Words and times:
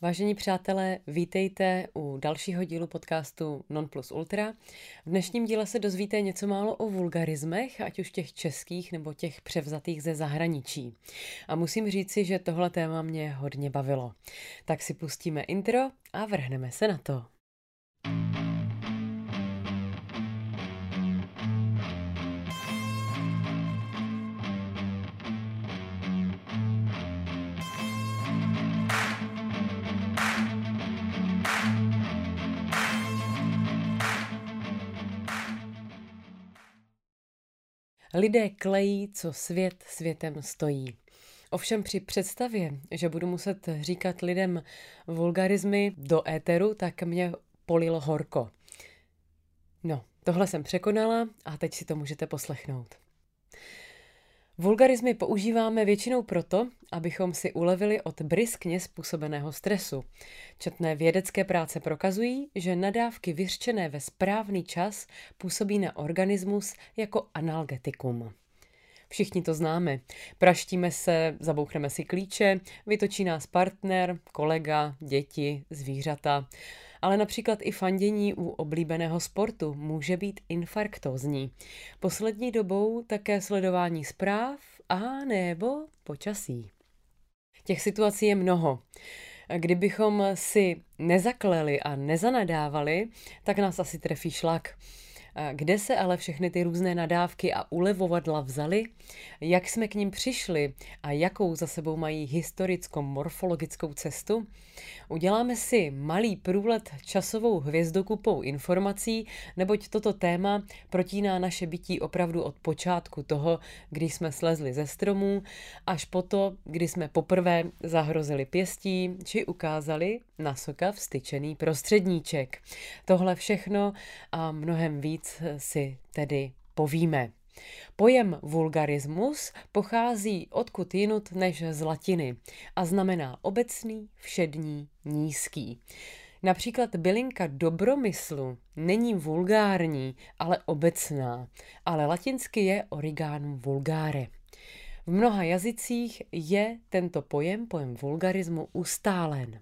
Vážení 0.00 0.34
přátelé, 0.34 0.98
vítejte 1.06 1.86
u 1.94 2.16
dalšího 2.16 2.64
dílu 2.64 2.86
podcastu 2.86 3.64
Non 3.70 3.88
Plus 3.88 4.12
Ultra. 4.12 4.52
V 5.06 5.10
dnešním 5.10 5.44
díle 5.44 5.66
se 5.66 5.78
dozvíte 5.78 6.20
něco 6.20 6.46
málo 6.46 6.76
o 6.76 6.90
vulgarismech, 6.90 7.80
ať 7.80 7.98
už 7.98 8.10
těch 8.10 8.32
českých 8.32 8.92
nebo 8.92 9.14
těch 9.14 9.40
převzatých 9.40 10.02
ze 10.02 10.14
zahraničí. 10.14 10.94
A 11.48 11.56
musím 11.56 11.90
říci, 11.90 12.24
že 12.24 12.38
tohle 12.38 12.70
téma 12.70 13.02
mě 13.02 13.32
hodně 13.32 13.70
bavilo. 13.70 14.12
Tak 14.64 14.82
si 14.82 14.94
pustíme 14.94 15.42
intro 15.42 15.80
a 16.12 16.26
vrhneme 16.26 16.70
se 16.70 16.88
na 16.88 16.98
to. 16.98 17.35
Lidé 38.18 38.50
klejí, 38.50 39.08
co 39.12 39.32
svět 39.32 39.84
světem 39.88 40.42
stojí. 40.42 40.96
Ovšem 41.50 41.82
při 41.82 42.00
představě, 42.00 42.70
že 42.90 43.08
budu 43.08 43.26
muset 43.26 43.68
říkat 43.80 44.22
lidem 44.22 44.62
vulgarizmy 45.06 45.92
do 45.96 46.28
éteru, 46.28 46.74
tak 46.74 47.02
mě 47.02 47.32
polilo 47.66 48.00
horko. 48.00 48.50
No, 49.84 50.04
tohle 50.24 50.46
jsem 50.46 50.62
překonala 50.62 51.28
a 51.44 51.56
teď 51.56 51.74
si 51.74 51.84
to 51.84 51.96
můžete 51.96 52.26
poslechnout. 52.26 52.94
Vulgarizmy 54.58 55.14
používáme 55.14 55.84
většinou 55.84 56.22
proto, 56.22 56.68
abychom 56.92 57.34
si 57.34 57.52
ulevili 57.52 58.00
od 58.00 58.22
briskně 58.22 58.80
způsobeného 58.80 59.52
stresu. 59.52 60.04
Četné 60.58 60.94
vědecké 60.94 61.44
práce 61.44 61.80
prokazují, 61.80 62.50
že 62.54 62.76
nadávky 62.76 63.32
vyřčené 63.32 63.88
ve 63.88 64.00
správný 64.00 64.64
čas 64.64 65.06
působí 65.38 65.78
na 65.78 65.96
organismus 65.96 66.74
jako 66.96 67.26
analgetikum. 67.34 68.32
Všichni 69.08 69.42
to 69.42 69.54
známe. 69.54 70.00
Praštíme 70.38 70.90
se, 70.90 71.36
zabouchneme 71.40 71.90
si 71.90 72.04
klíče, 72.04 72.60
vytočí 72.86 73.24
nás 73.24 73.46
partner, 73.46 74.18
kolega, 74.32 74.96
děti, 75.00 75.64
zvířata 75.70 76.46
ale 77.02 77.16
například 77.16 77.58
i 77.62 77.72
fandění 77.72 78.34
u 78.34 78.48
oblíbeného 78.48 79.20
sportu 79.20 79.74
může 79.74 80.16
být 80.16 80.40
infarktózní. 80.48 81.50
Poslední 82.00 82.50
dobou 82.50 83.02
také 83.02 83.40
sledování 83.40 84.04
zpráv 84.04 84.60
a 84.88 85.24
nebo 85.24 85.86
počasí. 86.04 86.70
Těch 87.64 87.80
situací 87.80 88.26
je 88.26 88.34
mnoho. 88.34 88.82
Kdybychom 89.56 90.22
si 90.34 90.82
nezakleli 90.98 91.80
a 91.80 91.96
nezanadávali, 91.96 93.08
tak 93.44 93.58
nás 93.58 93.78
asi 93.78 93.98
trefí 93.98 94.30
šlak. 94.30 94.78
Kde 95.52 95.78
se 95.78 95.96
ale 95.96 96.16
všechny 96.16 96.50
ty 96.50 96.62
různé 96.62 96.94
nadávky 96.94 97.54
a 97.54 97.64
ulevovadla 97.72 98.40
vzaly, 98.40 98.84
jak 99.40 99.68
jsme 99.68 99.88
k 99.88 99.94
ním 99.94 100.10
přišli? 100.10 100.74
A 101.02 101.12
jakou 101.12 101.54
za 101.54 101.66
sebou 101.66 101.96
mají 101.96 102.26
historicko-morfologickou 102.26 103.94
cestu, 103.94 104.46
uděláme 105.08 105.56
si 105.56 105.90
malý 105.90 106.36
průlet 106.36 106.90
časovou 107.04 107.60
hvězdokupou 107.60 108.42
informací, 108.42 109.26
neboť 109.56 109.88
toto 109.88 110.12
téma 110.12 110.62
protíná 110.90 111.38
naše 111.38 111.66
bytí 111.66 112.00
opravdu 112.00 112.42
od 112.42 112.58
počátku 112.58 113.22
toho, 113.22 113.58
kdy 113.90 114.10
jsme 114.10 114.32
slezli 114.32 114.72
ze 114.72 114.86
stromů, 114.86 115.42
až 115.86 116.04
po 116.04 116.22
to, 116.22 116.56
kdy 116.64 116.88
jsme 116.88 117.08
poprvé 117.08 117.64
zahrozili 117.82 118.44
pěstí, 118.44 119.16
či 119.24 119.46
ukázali 119.46 120.20
na 120.38 120.54
soka 120.54 120.92
vstyčený 120.92 121.56
prostředníček. 121.56 122.58
Tohle 123.04 123.34
všechno 123.34 123.92
a 124.32 124.52
mnohem 124.52 125.00
víc 125.00 125.25
si 125.56 125.98
tedy 126.12 126.52
povíme. 126.74 127.30
Pojem 127.96 128.38
vulgarismus 128.42 129.52
pochází 129.72 130.48
odkud 130.50 130.94
jinut 130.94 131.32
než 131.32 131.64
z 131.70 131.80
latiny 131.80 132.36
a 132.76 132.84
znamená 132.84 133.38
obecný, 133.42 134.08
všední, 134.14 134.88
nízký. 135.04 135.80
Například 136.42 136.96
bylinka 136.96 137.46
dobromyslu 137.46 138.58
není 138.76 139.14
vulgární, 139.14 140.16
ale 140.38 140.58
obecná, 140.66 141.48
ale 141.86 142.06
latinsky 142.06 142.64
je 142.64 142.84
origanum 142.88 143.58
vulgare. 143.58 144.26
V 145.06 145.10
mnoha 145.10 145.42
jazycích 145.42 146.22
je 146.32 146.78
tento 146.88 147.22
pojem, 147.22 147.66
pojem 147.66 147.94
vulgarismu, 147.94 148.68
ustálen. 148.72 149.60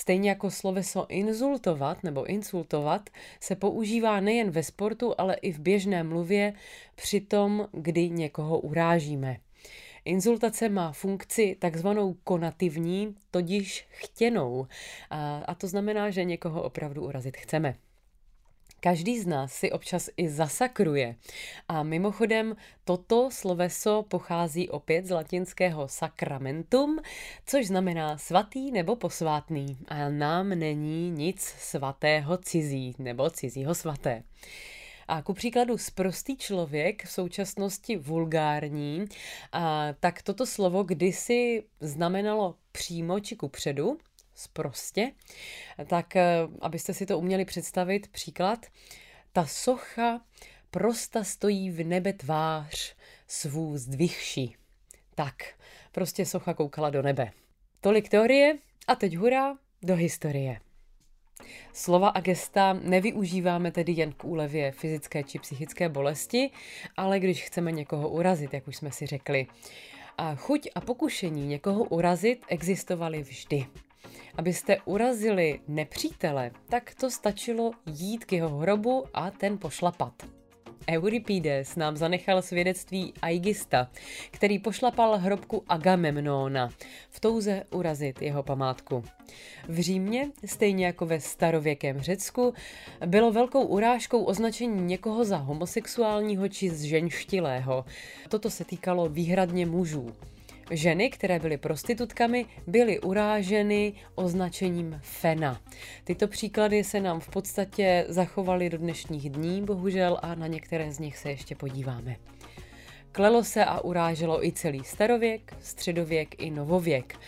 Stejně 0.00 0.28
jako 0.28 0.50
sloveso 0.50 1.06
insultovat 1.08 2.04
nebo 2.04 2.24
insultovat 2.24 3.10
se 3.40 3.56
používá 3.56 4.20
nejen 4.20 4.50
ve 4.50 4.62
sportu, 4.62 5.14
ale 5.18 5.34
i 5.34 5.52
v 5.52 5.58
běžné 5.58 6.02
mluvě 6.02 6.52
při 6.94 7.20
tom, 7.20 7.68
kdy 7.72 8.10
někoho 8.10 8.60
urážíme. 8.60 9.36
Insultace 10.04 10.68
má 10.68 10.92
funkci 10.92 11.56
takzvanou 11.58 12.14
konativní, 12.24 13.16
todiž 13.30 13.86
chtěnou. 13.90 14.66
A 15.46 15.54
to 15.54 15.68
znamená, 15.68 16.10
že 16.10 16.24
někoho 16.24 16.62
opravdu 16.62 17.04
urazit 17.04 17.36
chceme. 17.36 17.74
Každý 18.80 19.20
z 19.20 19.26
nás 19.26 19.52
si 19.52 19.72
občas 19.72 20.10
i 20.16 20.28
zasakruje. 20.28 21.16
A 21.68 21.82
mimochodem, 21.82 22.56
toto 22.84 23.30
sloveso 23.32 24.04
pochází 24.08 24.68
opět 24.68 25.06
z 25.06 25.10
latinského 25.10 25.88
sacramentum, 25.88 26.98
což 27.46 27.66
znamená 27.66 28.18
svatý 28.18 28.70
nebo 28.70 28.96
posvátný. 28.96 29.78
A 29.88 30.08
nám 30.08 30.48
není 30.48 31.10
nic 31.10 31.40
svatého 31.40 32.36
cizí 32.36 32.94
nebo 32.98 33.30
cizího 33.30 33.74
svaté. 33.74 34.22
A 35.08 35.22
ku 35.22 35.34
příkladu 35.34 35.78
sprostý 35.78 36.36
člověk 36.36 37.04
v 37.04 37.10
současnosti 37.12 37.96
vulgární, 37.96 39.04
a 39.52 39.88
tak 40.00 40.22
toto 40.22 40.46
slovo 40.46 40.82
kdysi 40.82 41.64
znamenalo 41.80 42.54
přímo 42.72 43.20
či 43.20 43.36
kupředu, 43.36 43.98
sprostě, 44.40 45.12
tak 45.86 46.16
eh, 46.16 46.48
abyste 46.60 46.94
si 46.94 47.06
to 47.06 47.18
uměli 47.18 47.44
představit, 47.44 48.08
příklad, 48.08 48.66
ta 49.32 49.46
socha 49.46 50.20
prosta 50.70 51.24
stojí 51.24 51.70
v 51.70 51.84
nebe 51.84 52.12
tvář 52.12 52.96
svů 53.26 53.78
zdvihší. 53.78 54.56
Tak, 55.14 55.34
prostě 55.92 56.26
socha 56.26 56.54
koukala 56.54 56.90
do 56.90 57.02
nebe. 57.02 57.32
Tolik 57.80 58.08
teorie 58.08 58.58
a 58.86 58.94
teď 58.94 59.16
hurá 59.16 59.58
do 59.82 59.96
historie. 59.96 60.60
Slova 61.72 62.08
a 62.08 62.20
gesta 62.20 62.72
nevyužíváme 62.72 63.72
tedy 63.72 63.92
jen 63.92 64.12
k 64.12 64.24
úlevě 64.24 64.72
fyzické 64.72 65.22
či 65.22 65.38
psychické 65.38 65.88
bolesti, 65.88 66.50
ale 66.96 67.20
když 67.20 67.42
chceme 67.42 67.72
někoho 67.72 68.08
urazit, 68.08 68.54
jak 68.54 68.68
už 68.68 68.76
jsme 68.76 68.92
si 68.92 69.06
řekli. 69.06 69.46
A 70.18 70.34
chuť 70.34 70.68
a 70.74 70.80
pokušení 70.80 71.46
někoho 71.46 71.84
urazit 71.84 72.44
existovaly 72.48 73.22
vždy. 73.22 73.66
Abyste 74.36 74.76
urazili 74.84 75.60
nepřítele, 75.68 76.50
tak 76.68 76.94
to 76.94 77.10
stačilo 77.10 77.70
jít 77.86 78.24
k 78.24 78.32
jeho 78.32 78.58
hrobu 78.58 79.04
a 79.14 79.30
ten 79.30 79.58
pošlapat. 79.58 80.12
Euripides 80.88 81.76
nám 81.76 81.96
zanechal 81.96 82.42
svědectví 82.42 83.14
Aigista, 83.22 83.90
který 84.30 84.58
pošlapal 84.58 85.18
hrobku 85.18 85.64
Agamemnona 85.68 86.68
v 87.10 87.20
touze 87.20 87.64
urazit 87.70 88.22
jeho 88.22 88.42
památku. 88.42 89.04
V 89.68 89.80
Římě, 89.80 90.30
stejně 90.44 90.86
jako 90.86 91.06
ve 91.06 91.20
starověkém 91.20 92.00
Řecku, 92.00 92.54
bylo 93.06 93.32
velkou 93.32 93.62
urážkou 93.62 94.24
označení 94.24 94.82
někoho 94.82 95.24
za 95.24 95.36
homosexuálního 95.36 96.48
či 96.48 96.70
zženštilého. 96.70 97.84
Toto 98.28 98.50
se 98.50 98.64
týkalo 98.64 99.08
výhradně 99.08 99.66
mužů. 99.66 100.14
Ženy, 100.70 101.10
které 101.10 101.38
byly 101.38 101.56
prostitutkami, 101.56 102.46
byly 102.66 103.00
uráženy 103.00 103.92
označením 104.14 105.00
fena. 105.02 105.60
Tyto 106.04 106.28
příklady 106.28 106.84
se 106.84 107.00
nám 107.00 107.20
v 107.20 107.28
podstatě 107.28 108.04
zachovaly 108.08 108.70
do 108.70 108.78
dnešních 108.78 109.30
dní, 109.30 109.62
bohužel, 109.62 110.18
a 110.22 110.34
na 110.34 110.46
některé 110.46 110.92
z 110.92 110.98
nich 110.98 111.16
se 111.16 111.30
ještě 111.30 111.54
podíváme. 111.54 112.16
Klelo 113.12 113.44
se 113.44 113.64
a 113.64 113.80
uráželo 113.80 114.46
i 114.46 114.52
celý 114.52 114.84
starověk, 114.84 115.54
středověk 115.60 116.42
i 116.42 116.50
novověk. 116.50 117.18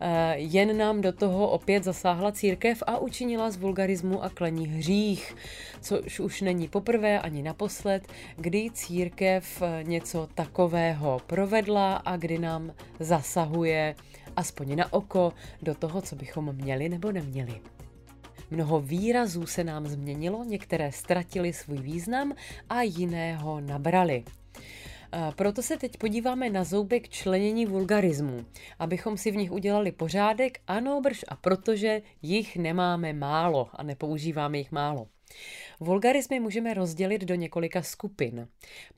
Eh, 0.00 0.34
jen 0.38 0.76
nám 0.76 1.00
do 1.00 1.12
toho 1.12 1.48
opět 1.48 1.84
zasáhla 1.84 2.32
církev 2.32 2.82
a 2.86 2.98
učinila 2.98 3.50
z 3.50 3.56
vulgarismu 3.56 4.24
a 4.24 4.28
klení 4.28 4.66
hřích, 4.66 5.36
což 5.80 6.20
už 6.20 6.40
není 6.40 6.68
poprvé 6.68 7.20
ani 7.20 7.42
naposled, 7.42 8.06
kdy 8.36 8.70
církev 8.72 9.62
eh, 9.62 9.84
něco 9.84 10.28
takového 10.34 11.20
provedla 11.26 11.96
a 11.96 12.16
kdy 12.16 12.38
nám 12.38 12.72
zasahuje 13.00 13.94
aspoň 14.36 14.76
na 14.76 14.92
oko 14.92 15.32
do 15.62 15.74
toho, 15.74 16.02
co 16.02 16.16
bychom 16.16 16.52
měli 16.52 16.88
nebo 16.88 17.12
neměli. 17.12 17.60
Mnoho 18.50 18.80
výrazů 18.80 19.46
se 19.46 19.64
nám 19.64 19.86
změnilo, 19.86 20.44
některé 20.44 20.92
ztratili 20.92 21.52
svůj 21.52 21.78
význam 21.78 22.32
a 22.68 22.82
jiného 22.82 23.60
nabrali. 23.60 24.24
Proto 25.36 25.62
se 25.62 25.76
teď 25.76 25.96
podíváme 25.96 26.50
na 26.50 26.64
zoubek 26.64 27.08
členění 27.08 27.66
vulgarismů, 27.66 28.44
abychom 28.78 29.16
si 29.16 29.30
v 29.30 29.36
nich 29.36 29.52
udělali 29.52 29.92
pořádek, 29.92 30.60
ano, 30.66 31.00
brž 31.00 31.24
a 31.28 31.36
protože 31.36 32.02
jich 32.22 32.56
nemáme 32.56 33.12
málo 33.12 33.68
a 33.72 33.82
nepoužíváme 33.82 34.58
jich 34.58 34.72
málo. 34.72 35.08
Vulgarismy 35.80 36.40
můžeme 36.40 36.74
rozdělit 36.74 37.24
do 37.24 37.34
několika 37.34 37.82
skupin. 37.82 38.48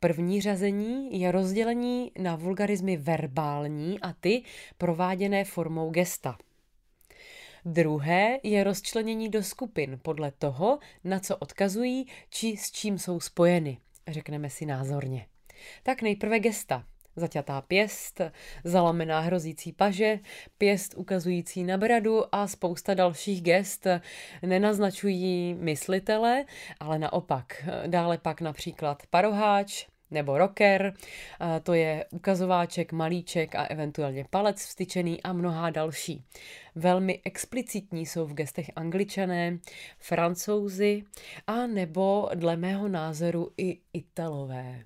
První 0.00 0.40
řazení 0.40 1.20
je 1.20 1.32
rozdělení 1.32 2.12
na 2.18 2.36
vulgarismy 2.36 2.96
verbální 2.96 4.00
a 4.00 4.12
ty 4.12 4.42
prováděné 4.78 5.44
formou 5.44 5.90
gesta. 5.90 6.38
Druhé 7.64 8.38
je 8.42 8.64
rozčlenění 8.64 9.28
do 9.28 9.42
skupin 9.42 9.98
podle 10.02 10.30
toho, 10.30 10.78
na 11.04 11.20
co 11.20 11.36
odkazují 11.36 12.06
či 12.30 12.56
s 12.56 12.70
čím 12.70 12.98
jsou 12.98 13.20
spojeny, 13.20 13.78
řekneme 14.08 14.50
si 14.50 14.66
názorně. 14.66 15.26
Tak 15.82 16.02
nejprve 16.02 16.38
gesta. 16.38 16.84
Zaťatá 17.16 17.60
pěst, 17.60 18.20
zalomená 18.64 19.20
hrozící 19.20 19.72
paže, 19.72 20.18
pěst 20.58 20.94
ukazující 20.96 21.64
na 21.64 21.78
bradu 21.78 22.34
a 22.34 22.46
spousta 22.46 22.94
dalších 22.94 23.42
gest 23.42 23.86
nenaznačují 24.42 25.54
myslitele, 25.54 26.44
ale 26.80 26.98
naopak. 26.98 27.68
Dále 27.86 28.18
pak 28.18 28.40
například 28.40 29.02
paroháč, 29.10 29.86
nebo 30.10 30.38
rocker, 30.38 30.94
to 31.62 31.74
je 31.74 32.06
ukazováček, 32.10 32.92
malíček 32.92 33.54
a 33.54 33.64
eventuálně 33.64 34.24
palec 34.30 34.56
vstyčený 34.56 35.22
a 35.22 35.32
mnohá 35.32 35.70
další. 35.70 36.24
Velmi 36.74 37.20
explicitní 37.24 38.06
jsou 38.06 38.26
v 38.26 38.34
gestech 38.34 38.70
angličané, 38.76 39.58
francouzi 39.98 41.02
a 41.46 41.66
nebo 41.66 42.30
dle 42.34 42.56
mého 42.56 42.88
názoru 42.88 43.52
i 43.56 43.78
italové. 43.92 44.84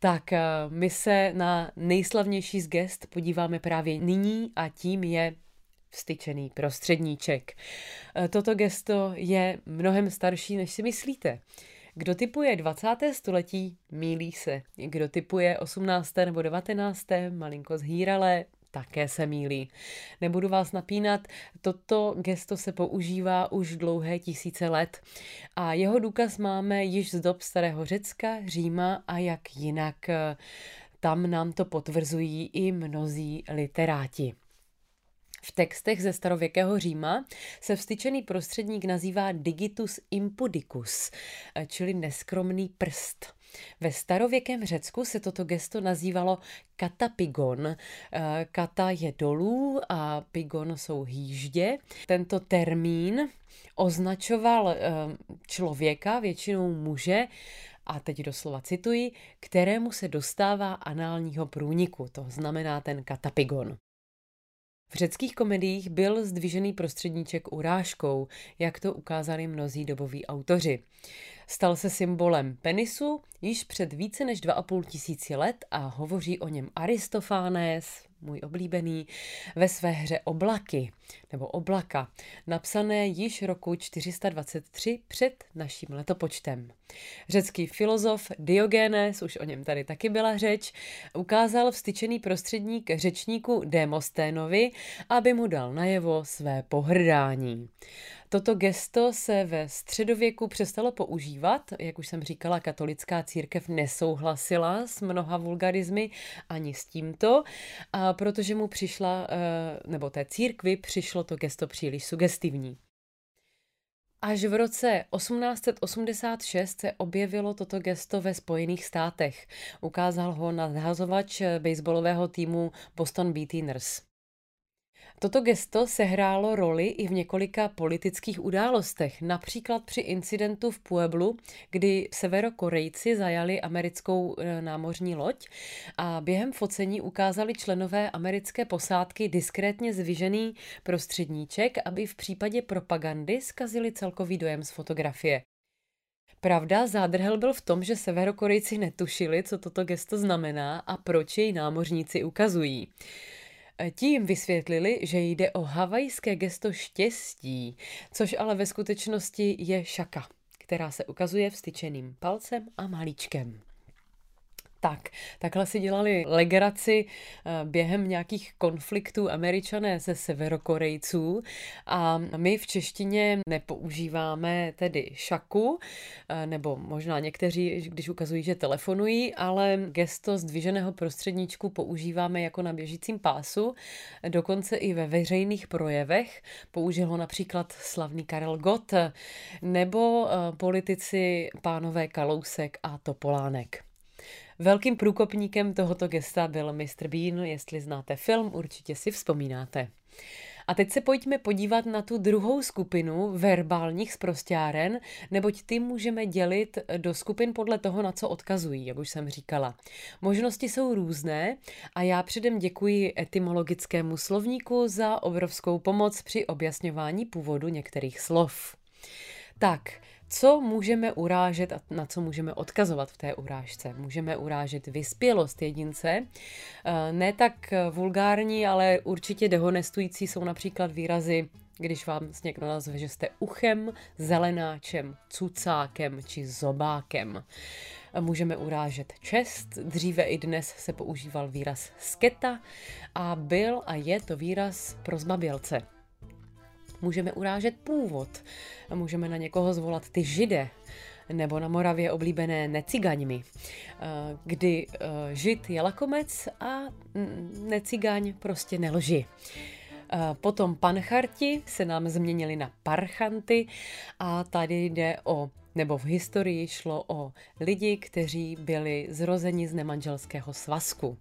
Tak 0.00 0.30
my 0.68 0.90
se 0.90 1.32
na 1.34 1.70
nejslavnější 1.76 2.60
z 2.60 2.68
gest 2.68 3.06
podíváme 3.06 3.58
právě 3.58 3.98
nyní 3.98 4.52
a 4.56 4.68
tím 4.68 5.04
je 5.04 5.34
vstyčený 5.90 6.50
prostředníček. 6.54 7.52
Toto 8.30 8.54
gesto 8.54 9.12
je 9.14 9.58
mnohem 9.66 10.10
starší, 10.10 10.56
než 10.56 10.70
si 10.70 10.82
myslíte. 10.82 11.40
Kdo 11.94 12.14
typuje 12.14 12.56
20. 12.56 12.96
století, 13.12 13.76
mílí 13.92 14.32
se. 14.32 14.62
Kdo 14.76 15.08
typuje 15.08 15.58
18. 15.58 16.16
nebo 16.16 16.42
19. 16.42 17.06
malinko 17.30 17.78
zhýralé, 17.78 18.44
také 18.70 19.08
se 19.08 19.26
mílí. 19.26 19.70
Nebudu 20.20 20.48
vás 20.48 20.72
napínat, 20.72 21.28
toto 21.60 22.14
gesto 22.18 22.56
se 22.56 22.72
používá 22.72 23.52
už 23.52 23.76
dlouhé 23.76 24.18
tisíce 24.18 24.68
let 24.68 25.00
a 25.56 25.72
jeho 25.72 25.98
důkaz 25.98 26.38
máme 26.38 26.84
již 26.84 27.10
z 27.10 27.20
dob 27.20 27.42
starého 27.42 27.84
Řecka, 27.84 28.36
Říma 28.46 29.04
a 29.06 29.18
jak 29.18 29.56
jinak. 29.56 29.96
Tam 31.00 31.30
nám 31.30 31.52
to 31.52 31.64
potvrzují 31.64 32.50
i 32.52 32.72
mnozí 32.72 33.44
literáti. 33.54 34.34
V 35.42 35.52
textech 35.52 36.02
ze 36.02 36.12
starověkého 36.12 36.78
Říma 36.78 37.24
se 37.60 37.76
vstyčený 37.76 38.22
prostředník 38.22 38.84
nazývá 38.84 39.32
digitus 39.32 40.00
impudicus, 40.10 41.10
čili 41.66 41.94
neskromný 41.94 42.68
prst. 42.68 43.37
Ve 43.80 43.92
starověkém 43.92 44.64
Řecku 44.64 45.04
se 45.04 45.20
toto 45.20 45.44
gesto 45.44 45.80
nazývalo 45.80 46.38
katapigon. 46.76 47.76
Kata 48.52 48.90
je 48.90 49.12
dolů 49.18 49.80
a 49.88 50.20
pigon 50.20 50.76
jsou 50.76 51.02
hýždě. 51.02 51.78
Tento 52.06 52.40
termín 52.40 53.28
označoval 53.74 54.68
eh, 54.68 54.76
člověka, 55.46 56.20
většinou 56.20 56.74
muže, 56.74 57.26
a 57.86 58.00
teď 58.00 58.22
doslova 58.22 58.60
cituji, 58.60 59.12
kterému 59.40 59.92
se 59.92 60.08
dostává 60.08 60.74
análního 60.74 61.46
průniku, 61.46 62.08
to 62.12 62.26
znamená 62.28 62.80
ten 62.80 63.04
katapigon. 63.04 63.76
V 64.90 64.94
řeckých 64.94 65.34
komediích 65.34 65.90
byl 65.90 66.24
zdvižený 66.26 66.72
prostředníček 66.72 67.52
urážkou, 67.52 68.28
jak 68.58 68.80
to 68.80 68.94
ukázali 68.94 69.46
mnozí 69.46 69.84
doboví 69.84 70.26
autoři. 70.26 70.82
Stal 71.50 71.76
se 71.76 71.90
symbolem 71.90 72.56
penisu 72.62 73.22
již 73.42 73.64
před 73.64 73.92
více 73.92 74.24
než 74.24 74.40
2,5 74.42 74.84
tisíci 74.84 75.36
let 75.36 75.64
a 75.70 75.78
hovoří 75.78 76.38
o 76.38 76.48
něm 76.48 76.68
Aristofánes, 76.76 78.04
můj 78.20 78.40
oblíbený, 78.44 79.06
ve 79.56 79.68
své 79.68 79.90
hře 79.90 80.20
Oblaky, 80.24 80.92
nebo 81.32 81.46
Oblaka, 81.46 82.08
napsané 82.46 83.06
již 83.06 83.42
roku 83.42 83.74
423 83.74 85.00
před 85.08 85.44
naším 85.54 85.88
letopočtem. 85.90 86.70
Řecký 87.28 87.66
filozof 87.66 88.32
Diogenes, 88.38 89.22
už 89.22 89.36
o 89.36 89.44
něm 89.44 89.64
tady 89.64 89.84
taky 89.84 90.08
byla 90.08 90.36
řeč, 90.36 90.72
ukázal 91.14 91.70
vstyčený 91.70 92.18
prostředník 92.18 92.90
řečníku 92.96 93.62
Demosténovi, 93.64 94.70
aby 95.08 95.32
mu 95.32 95.46
dal 95.46 95.74
najevo 95.74 96.24
své 96.24 96.62
pohrdání. 96.68 97.68
Toto 98.30 98.54
gesto 98.54 99.12
se 99.12 99.44
ve 99.44 99.68
středověku 99.68 100.48
přestalo 100.48 100.92
používat, 100.92 101.62
jak 101.78 101.98
už 101.98 102.08
jsem 102.08 102.22
říkala, 102.22 102.60
katolická 102.60 103.22
církev 103.22 103.68
nesouhlasila 103.68 104.86
s 104.86 105.00
mnoha 105.00 105.36
vulgarizmy 105.36 106.10
ani 106.48 106.74
s 106.74 106.84
tímto, 106.84 107.44
a 107.92 108.12
protože 108.12 108.54
mu 108.54 108.68
přišla, 108.68 109.26
eh, 109.30 109.80
nebo 109.86 110.10
té 110.10 110.24
církvi 110.24 110.76
přišlo 110.76 111.24
to 111.24 111.36
gesto 111.36 111.66
příliš 111.66 112.04
sugestivní. 112.04 112.78
Až 114.22 114.44
v 114.44 114.54
roce 114.54 115.04
1886 115.16 116.80
se 116.80 116.92
objevilo 116.92 117.54
toto 117.54 117.78
gesto 117.78 118.20
ve 118.20 118.34
Spojených 118.34 118.84
státech. 118.84 119.46
Ukázal 119.80 120.32
ho 120.32 120.52
nadhazovač 120.52 121.42
baseballového 121.58 122.28
týmu 122.28 122.72
Boston 122.96 123.32
Beatiners. 123.32 124.08
Toto 125.20 125.40
gesto 125.40 125.86
sehrálo 125.86 126.56
roli 126.56 126.86
i 126.86 127.08
v 127.08 127.12
několika 127.12 127.68
politických 127.68 128.44
událostech, 128.44 129.22
například 129.22 129.84
při 129.84 130.00
incidentu 130.00 130.70
v 130.70 130.78
Pueblu, 130.78 131.36
kdy 131.70 132.08
severokorejci 132.14 133.16
zajali 133.16 133.60
americkou 133.60 134.34
e, 134.38 134.62
námořní 134.62 135.16
loď 135.16 135.46
a 135.96 136.20
během 136.20 136.52
focení 136.52 137.00
ukázali 137.00 137.52
členové 137.52 138.10
americké 138.10 138.64
posádky 138.64 139.28
diskrétně 139.28 139.92
zvyžený 139.92 140.54
prostředníček, 140.82 141.78
aby 141.84 142.06
v 142.06 142.14
případě 142.14 142.62
propagandy 142.62 143.40
skazili 143.40 143.92
celkový 143.92 144.38
dojem 144.38 144.62
z 144.62 144.70
fotografie. 144.70 145.42
Pravda, 146.40 146.86
zádrhel 146.86 147.38
byl 147.38 147.52
v 147.52 147.60
tom, 147.60 147.82
že 147.82 147.96
severokorejci 147.96 148.78
netušili, 148.78 149.42
co 149.42 149.58
toto 149.58 149.84
gesto 149.84 150.18
znamená 150.18 150.78
a 150.78 150.96
proč 150.96 151.38
jej 151.38 151.52
námořníci 151.52 152.24
ukazují. 152.24 152.88
Tím 153.94 154.26
vysvětlili, 154.26 154.98
že 155.02 155.18
jde 155.18 155.50
o 155.50 155.62
havajské 155.62 156.36
gesto 156.36 156.72
štěstí, 156.72 157.76
což 158.12 158.34
ale 158.38 158.54
ve 158.54 158.66
skutečnosti 158.66 159.56
je 159.58 159.84
šaka, 159.84 160.28
která 160.58 160.90
se 160.90 161.04
ukazuje 161.04 161.50
vstyčeným 161.50 162.16
palcem 162.20 162.68
a 162.76 162.86
malíčkem. 162.86 163.60
Tak, 164.80 165.08
takhle 165.38 165.66
si 165.66 165.80
dělali 165.80 166.24
legraci 166.26 167.06
eh, 167.06 167.64
během 167.64 168.08
nějakých 168.08 168.52
konfliktů 168.58 169.30
američané 169.30 170.00
se 170.00 170.14
severokorejců 170.14 171.42
a 171.86 172.18
my 172.36 172.58
v 172.58 172.66
češtině 172.66 173.40
nepoužíváme 173.48 174.72
tedy 174.76 175.10
šaku, 175.14 175.78
eh, 176.28 176.46
nebo 176.46 176.76
možná 176.76 177.18
někteří, 177.18 177.80
když 177.88 178.08
ukazují, 178.08 178.42
že 178.42 178.54
telefonují, 178.54 179.34
ale 179.34 179.78
gesto 179.90 180.38
zdviženého 180.38 180.92
prostředníčku 180.92 181.70
používáme 181.70 182.40
jako 182.40 182.62
na 182.62 182.72
běžícím 182.72 183.18
pásu, 183.18 183.74
dokonce 184.28 184.76
i 184.76 184.94
ve 184.94 185.06
veřejných 185.06 185.66
projevech. 185.66 186.42
Použil 186.70 187.06
ho 187.06 187.16
například 187.16 187.72
slavný 187.72 188.24
Karel 188.24 188.58
Gott 188.58 188.92
nebo 189.62 190.28
eh, 190.28 190.56
politici 190.56 191.48
pánové 191.62 192.08
Kalousek 192.08 192.78
a 192.82 192.98
Topolánek. 192.98 193.87
Velkým 194.60 194.96
průkopníkem 194.96 195.74
tohoto 195.74 196.08
gesta 196.08 196.48
byl 196.48 196.72
Mr. 196.72 197.08
Bean, 197.08 197.38
jestli 197.38 197.80
znáte 197.80 198.16
film, 198.16 198.50
určitě 198.54 198.96
si 198.96 199.10
vzpomínáte. 199.10 199.88
A 200.66 200.74
teď 200.74 200.92
se 200.92 201.00
pojďme 201.00 201.38
podívat 201.38 201.86
na 201.86 202.02
tu 202.02 202.18
druhou 202.18 202.62
skupinu 202.62 203.32
verbálních 203.32 204.12
sprostáren, 204.12 205.00
neboť 205.30 205.62
ty 205.62 205.80
můžeme 205.80 206.26
dělit 206.26 206.78
do 206.96 207.14
skupin 207.14 207.54
podle 207.54 207.78
toho, 207.78 208.02
na 208.02 208.12
co 208.12 208.28
odkazují, 208.28 208.86
jak 208.86 208.98
už 208.98 209.08
jsem 209.08 209.28
říkala. 209.28 209.74
Možnosti 210.22 210.68
jsou 210.68 210.94
různé 210.94 211.56
a 211.94 212.02
já 212.02 212.22
předem 212.22 212.58
děkuji 212.58 213.12
etymologickému 213.18 214.16
slovníku 214.16 214.88
za 214.88 215.22
obrovskou 215.22 215.78
pomoc 215.78 216.22
při 216.22 216.46
objasňování 216.46 217.26
původu 217.26 217.68
některých 217.68 218.20
slov. 218.20 218.76
Tak, 219.58 219.92
Co 220.28 220.60
můžeme 220.60 221.12
urážet 221.12 221.72
a 221.72 221.80
na 221.90 222.06
co 222.06 222.20
můžeme 222.20 222.54
odkazovat 222.54 223.10
v 223.10 223.16
té 223.16 223.34
urážce? 223.34 223.94
Můžeme 223.96 224.36
urážet 224.36 224.86
vyspělost 224.86 225.62
jedince, 225.62 226.26
eh, 226.84 227.12
ne 227.12 227.32
tak 227.32 227.74
vulgární, 227.90 228.66
ale 228.66 229.00
určitě 229.04 229.48
dehonestující 229.48 230.26
jsou 230.26 230.44
například 230.44 230.92
výrazy 230.92 231.48
když 231.78 232.06
vám 232.06 232.28
někdo 232.44 232.66
nazve, 232.66 232.98
že 232.98 233.08
jste 233.08 233.28
uchem, 233.38 233.92
zelenáčem, 234.18 235.16
cucákem 235.28 236.22
či 236.22 236.46
zobákem. 236.46 237.44
Můžeme 238.20 238.56
urážet 238.56 239.12
čest, 239.20 239.68
dříve 239.68 240.22
i 240.22 240.38
dnes 240.38 240.68
se 240.68 240.92
používal 240.92 241.48
výraz 241.48 241.92
sketa 241.98 242.60
a 243.14 243.36
byl 243.36 243.82
a 243.86 243.94
je 243.94 244.20
to 244.20 244.36
výraz 244.36 244.96
pro 245.02 245.18
zbabělce. 245.18 245.97
Můžeme 247.02 247.32
urážet 247.32 247.74
původ, 247.84 248.28
můžeme 248.94 249.28
na 249.28 249.36
někoho 249.36 249.74
zvolat 249.74 250.08
ty 250.08 250.24
žide, 250.24 250.68
nebo 251.32 251.60
na 251.60 251.68
Moravě 251.68 252.12
oblíbené 252.12 252.68
necigaňmi, 252.68 253.42
kdy 254.44 254.86
eh, 254.86 254.98
žid 255.32 255.70
je 255.70 255.82
lakomec 255.82 256.48
a 256.60 256.78
necigaň 257.60 258.34
prostě 258.38 258.78
nelži. 258.78 259.26
Eh, 260.12 260.18
potom 260.40 260.76
pancharti 260.76 261.62
se 261.66 261.84
nám 261.84 262.08
změnili 262.08 262.56
na 262.56 262.70
parchanty 262.82 263.66
a 264.18 264.44
tady 264.44 264.84
jde 264.84 265.16
o 265.24 265.50
nebo 265.74 265.98
v 265.98 266.04
historii 266.04 266.68
šlo 266.68 267.04
o 267.06 267.32
lidi, 267.60 267.96
kteří 267.96 268.56
byli 268.60 269.06
zrozeni 269.10 269.68
z 269.68 269.74
nemanželského 269.74 270.54
svazku. 270.54 271.18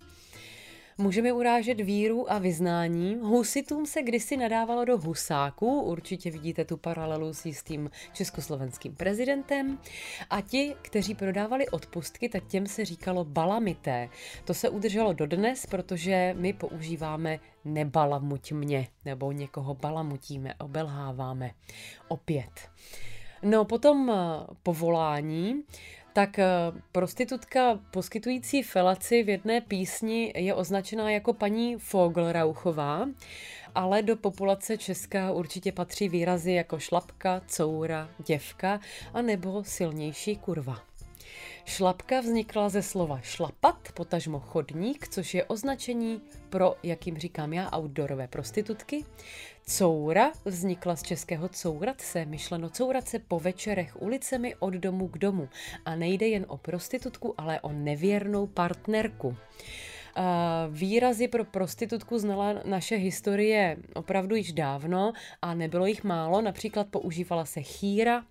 Můžeme 0.99 1.33
urážet 1.33 1.81
víru 1.81 2.31
a 2.31 2.37
vyznání. 2.37 3.15
Husitům 3.21 3.85
se 3.85 4.01
kdysi 4.01 4.37
nadávalo 4.37 4.85
do 4.85 4.97
husáků, 4.97 5.81
určitě 5.81 6.31
vidíte 6.31 6.65
tu 6.65 6.77
paralelu 6.77 7.33
s 7.33 7.45
jistým 7.45 7.91
československým 8.13 8.95
prezidentem. 8.95 9.77
A 10.29 10.41
ti, 10.41 10.75
kteří 10.81 11.15
prodávali 11.15 11.69
odpustky, 11.69 12.29
tak 12.29 12.47
těm 12.47 12.67
se 12.67 12.85
říkalo 12.85 13.25
balamité. 13.25 14.09
To 14.45 14.53
se 14.53 14.69
udrželo 14.69 15.13
dodnes, 15.13 15.65
protože 15.65 16.35
my 16.37 16.53
používáme 16.53 17.39
nebalamuť 17.65 18.51
mě, 18.51 18.87
nebo 19.05 19.31
někoho 19.31 19.73
balamutíme, 19.73 20.55
obelháváme. 20.55 21.51
Opět. 22.07 22.69
No 23.43 23.65
potom 23.65 24.09
eh, 24.09 24.53
povolání, 24.63 25.63
tak 26.17 26.39
eh, 26.39 26.45
prostitutka 26.91 27.79
poskytující 27.91 28.63
felaci 28.63 29.23
v 29.23 29.29
jedné 29.29 29.61
písni 29.61 30.33
je 30.35 30.53
označená 30.53 31.11
jako 31.11 31.33
paní 31.33 31.77
Fogelrauchová, 31.77 33.09
ale 33.75 34.01
do 34.01 34.15
populace 34.15 34.77
česká 34.77 35.31
určitě 35.31 35.71
patří 35.71 36.09
výrazy 36.09 36.51
jako 36.51 36.79
šlapka, 36.79 37.41
coura, 37.47 38.09
děvka 38.25 38.79
a 39.13 39.21
nebo 39.21 39.63
silnější 39.63 40.35
kurva. 40.35 40.81
Šlapka 41.67 42.19
vznikla 42.19 42.69
ze 42.69 42.81
slova 42.81 43.19
šlapat, 43.21 43.91
potažmo 43.93 44.39
chodník, 44.39 45.07
což 45.07 45.33
je 45.33 45.43
označení 45.43 46.21
pro, 46.49 46.75
jak 46.83 47.07
jim 47.07 47.17
říkám 47.17 47.53
já, 47.53 47.69
outdoorové 47.77 48.27
prostitutky. 48.27 49.05
Coura 49.65 50.31
vznikla 50.45 50.95
z 50.95 51.03
českého 51.03 51.49
courat 51.49 52.01
se, 52.01 52.25
myšleno 52.25 52.69
courat 52.69 53.07
se 53.07 53.19
po 53.19 53.39
večerech 53.39 54.01
ulicemi 54.01 54.55
od 54.59 54.73
domu 54.73 55.07
k 55.07 55.17
domu. 55.17 55.49
A 55.85 55.95
nejde 55.95 56.27
jen 56.27 56.45
o 56.47 56.57
prostitutku, 56.57 57.33
ale 57.37 57.61
o 57.61 57.71
nevěrnou 57.71 58.47
partnerku. 58.47 59.37
Výrazy 60.69 61.27
pro 61.27 61.45
prostitutku 61.45 62.17
znala 62.17 62.53
naše 62.65 62.95
historie 62.95 63.77
opravdu 63.95 64.35
již 64.35 64.53
dávno 64.53 65.13
a 65.41 65.53
nebylo 65.53 65.85
jich 65.85 66.03
málo. 66.03 66.41
Například 66.41 66.87
používala 66.87 67.45
se 67.45 67.61
chýra, 67.61 68.23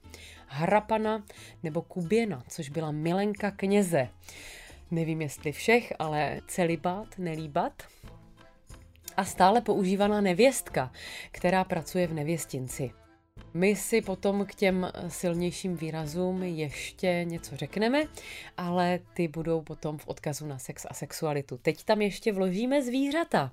hrapana 0.47 1.25
nebo 1.63 1.83
kuběna, 1.83 2.45
což 2.49 2.69
byla 2.69 2.91
milenka 2.91 3.51
kněze. 3.51 4.09
Nevím, 4.91 5.23
jestli 5.23 5.53
všech, 5.53 5.93
ale 5.99 6.41
celibát, 6.49 7.19
nelíbat. 7.19 7.83
A 9.17 9.25
stále 9.25 9.61
používaná 9.61 10.21
nevěstka, 10.21 10.93
která 11.31 11.65
pracuje 11.65 12.07
v 12.07 12.15
nevěstinci. 12.15 12.91
My 13.55 13.77
si 13.77 14.03
potom 14.03 14.47
k 14.47 14.55
těm 14.55 14.93
silnějším 15.09 15.77
výrazům 15.77 16.43
ještě 16.43 17.25
něco 17.25 17.57
řekneme, 17.57 18.05
ale 18.57 18.99
ty 19.15 19.29
budou 19.29 19.61
potom 19.61 19.99
v 19.99 20.09
odkazu 20.09 20.47
na 20.47 20.59
sex 20.59 20.87
a 20.91 20.95
sexualitu. 20.95 21.59
Teď 21.59 21.85
tam 21.85 22.03
ještě 22.03 22.33
vložíme 22.33 22.83
zvířata. 22.83 23.53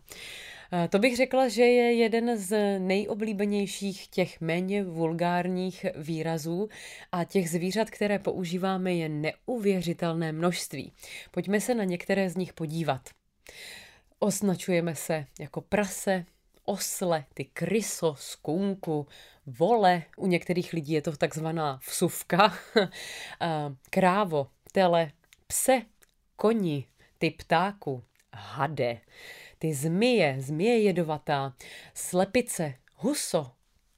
To 0.89 1.00
bych 1.00 1.18
řekla, 1.18 1.48
že 1.48 1.62
je 1.62 1.94
jeden 1.94 2.38
z 2.38 2.80
nejoblíbenějších 2.80 4.08
těch 4.08 4.42
méně 4.42 4.84
vulgárních 4.84 5.86
výrazů 5.96 6.70
a 7.12 7.24
těch 7.24 7.50
zvířat, 7.50 7.89
které 7.89 8.20
používáme, 8.20 8.94
je 8.94 9.10
neuvěřitelné 9.10 10.32
množství. 10.32 10.94
Pojďme 11.32 11.62
se 11.62 11.75
na 11.75 11.84
některé 11.84 12.30
z 12.30 12.36
nich 12.36 12.53
podívat. 12.53 13.10
Označujeme 14.20 14.96
se 14.96 15.25
jako 15.39 15.62
prase, 15.62 16.25
osle, 16.65 17.25
ty 17.34 17.46
kryso, 17.46 18.15
skunku, 18.18 19.08
vole, 19.46 20.03
u 20.18 20.27
některých 20.27 20.74
lidí 20.74 20.94
je 20.94 21.01
to 21.01 21.18
takzvaná 21.18 21.80
vsuvka, 21.88 22.53
krávo, 23.89 24.48
tele, 24.72 25.12
pse, 25.48 25.82
koni, 26.36 26.86
ty 27.18 27.32
ptáku, 27.32 28.03
hade, 28.34 29.01
ty 29.63 29.74
zmije, 29.74 30.36
zmije 30.39 30.82
jedovatá, 30.82 31.53
slepice, 31.93 32.74
huso, 32.96 33.51